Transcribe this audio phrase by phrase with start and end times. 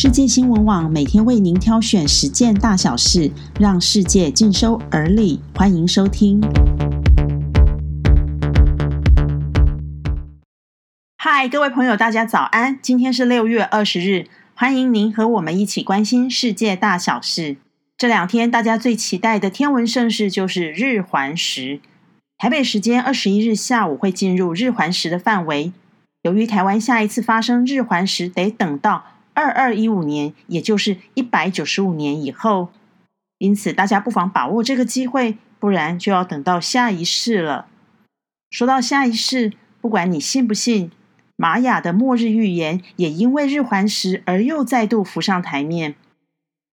[0.00, 5.40] 世界新闻网每天为您挑选十件大小事，让世界尽收耳里。
[5.56, 6.40] 欢迎收听。
[11.16, 12.78] 嗨，各位朋友，大家早安！
[12.80, 17.56] 今天是六月二十日，欢迎您和我们一起关心世界大小事。
[17.96, 21.80] 这两天大家最期待的天文盛事就是日环食。
[22.36, 25.72] 台北时间二十一日下午会进入日环食的范围。
[26.22, 29.02] 由于台湾下一次发生日环食得等到
[29.38, 32.70] 二二一五年，也就是一百九十五年以后，
[33.38, 37.66] 因此大家不妨把握这个机会，不然就要等到下一世了。
[38.50, 40.90] 说到下一世，不管你信不信，
[41.36, 45.94] 玛雅的末日预言也因为日环食而又再度浮上台面。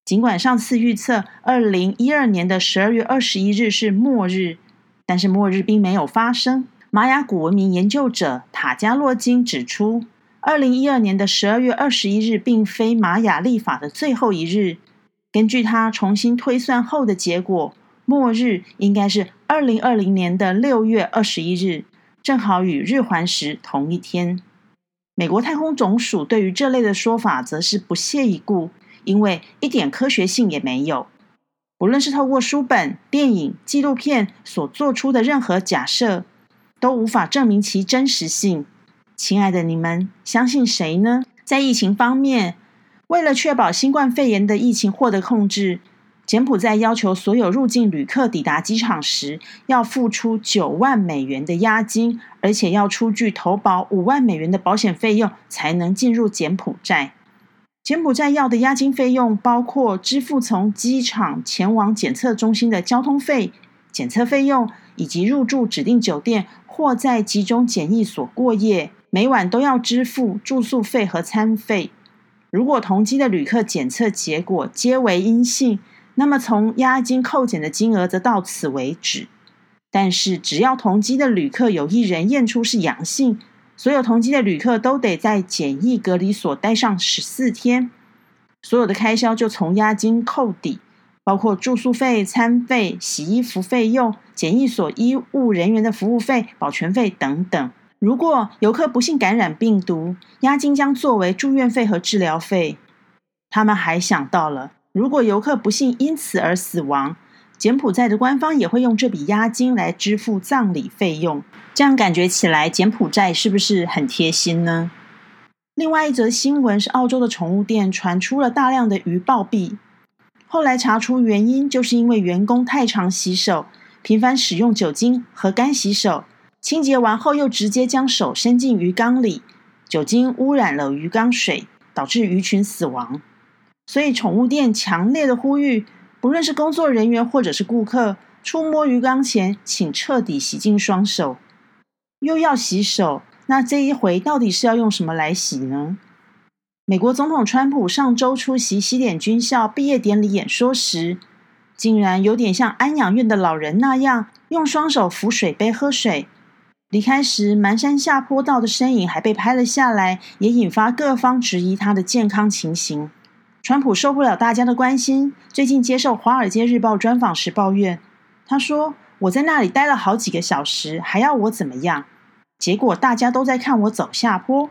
[0.04, 4.58] 尽管上次预测二零一二年的十二月二十一日是末日，
[5.06, 6.68] 但是末日并没有发生。
[6.90, 10.04] 玛雅古文明研究者塔加洛金指出，
[10.45, 14.78] 二零一二年的十二月二十一日并非玛雅历法的最后一日。
[15.31, 17.73] 根据他重新推算后的结果，
[18.06, 21.86] 末日应该是二零二零年的六月二十一日，
[22.22, 24.39] 正好与日环食同一天。
[25.16, 28.70] 美国太空总署对于这类的说法则是不屑一顾。
[29.03, 31.08] 因为一点科学性也没有，
[31.80, 36.23] 不论是透过书本、电影、纪录片所做出的任何假设，
[36.80, 38.66] 都无法证明其真实性。
[39.16, 41.23] 亲爱的你们，相信谁呢？
[41.45, 42.55] 在疫情方面，
[43.08, 45.80] 为了确保新冠肺炎的疫情获得控制，
[46.25, 57.13] 柬埔寨要求所有入境旅客抵达机场时要付出九万美元的押金，而且要出具投保五万美元的保险费用，才能进入柬埔寨。
[57.81, 63.53] 柬埔寨要的押金费用包括支付从机场前往检测中心的交通费、
[63.91, 71.89] 检测费用，以及入住指定酒店或在集中检疫所过夜，每晚都要支付住宿费和餐费。
[72.52, 75.80] 如果同机的旅客检测结果皆为阴性，
[76.16, 79.30] 那么从押金扣减的金额则到此为止。
[79.89, 83.39] 但是，只要同机的旅客有一人验出是阳性，
[83.77, 87.89] 所有同机的旅客都得在检疫隔离所待上十四天，
[88.61, 90.80] 所有的开销就从押金扣抵，
[91.23, 97.71] 包括住宿费、餐费、洗衣服费用、检疫所医务人员的服务费、保全费等等。
[98.05, 102.77] 如果游客不幸感染病毒，押金将作为住院费和治疗费。
[103.49, 107.16] 他们还想到了，如果游客不幸因此而死亡。
[107.58, 111.42] 柬埔寨的官方也会用这笔押金来支付葬礼费用，
[111.73, 114.92] 这样感觉起来，柬埔寨是不是很贴心呢？
[115.73, 119.77] 另外一则新闻是，澳洲的宠物店传出了大量的鱼暴毙，
[120.45, 123.66] 后来查出原因，就是因为员工太常洗手，
[124.04, 126.23] 频繁使用酒精和干洗手，
[126.65, 129.44] 清洁完后又直接将手伸进鱼缸里，
[129.88, 133.21] 酒精污染了鱼缸水，导致鱼群死亡。
[133.86, 135.86] 所以，宠物店强烈的呼吁。
[136.19, 141.38] 不论是工作人员或者是顾客，触摸鱼缸前，请彻底洗净双手。
[142.21, 146.00] 又要洗手，那这一回到底是要用什么来洗呢？
[146.88, 151.19] 美国总统川普上周出席西点军校毕业典礼演说时，
[151.77, 156.27] 竟然有点像安养院的老人那样，用双手扶水杯喝水。
[156.90, 163.10] 离开时，蹒跚下坡道的身影还被拍了下来，也引发各方质疑他的健康情形。
[163.63, 168.00] 川普受不了大家的关心，最近接受《华尔街日报》专访时抱怨，
[168.46, 172.06] 他说：“我在那里待了好几个小时，还要我怎么样？
[172.60, 174.69] 结果大家都在看我走下坡。”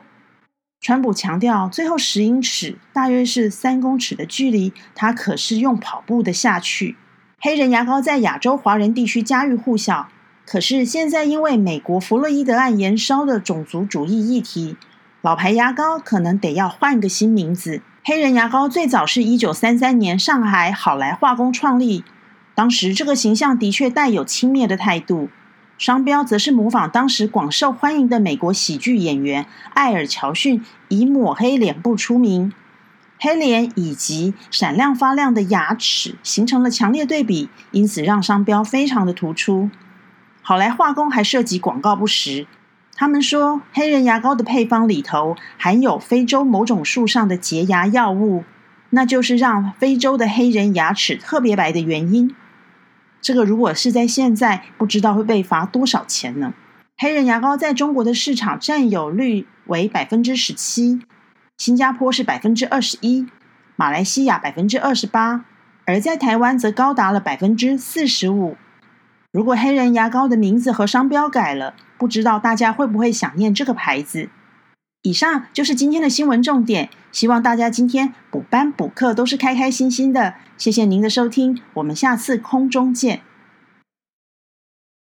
[0.81, 6.97] 川普强调，最后十英尺，大约是三公尺的距离，他可是用跑步的下去。
[7.41, 10.09] 黑人牙膏在亚洲华人地区家喻户晓，
[10.47, 14.77] 可是现在因为美国弗洛伊德案延烧的种族主义议题，
[15.23, 17.81] 老牌牙膏可能得要换个新名字。
[18.05, 22.05] 黑人牙膏最早是一九三三年上海好来化工创立，
[22.55, 25.31] 当时这个形象的确带有轻蔑的态度。
[25.79, 32.53] 商标则是模仿当时广受欢迎的美国喜剧演员艾尔乔逊以抹黑脸部出名，
[33.19, 39.71] 黑脸以及闪亮发亮的牙齿形成了强烈对比，因此让商标非常的突出。
[40.47, 42.47] 好来化工还涉及广告不实。
[42.95, 48.45] 他们说，黑人牙膏的配方里头含有非洲某种树上的洁牙药物，
[48.91, 52.37] 那就是让非洲的黑人牙齿特别白的原因。
[53.23, 56.53] 这个如果是在现在，不知道会被罚多少钱呢？
[56.99, 61.01] 黑人牙膏在中国的市场占有率为百分之十七，
[61.57, 63.27] 新加坡是百分之二十一，
[63.77, 65.47] 马来西亚百分之二十八，
[65.87, 68.59] 而在台湾则高达了百分之四十五。
[69.35, 74.29] 如果黑人牙膏的名字和商标改了，不知道大家会不会想念这个牌子？
[75.03, 80.35] 以上就是今天的新闻重点，希望大家今天补班补课都是开开心心的。
[80.57, 83.23] 谢谢您的收听，我们下次空中见。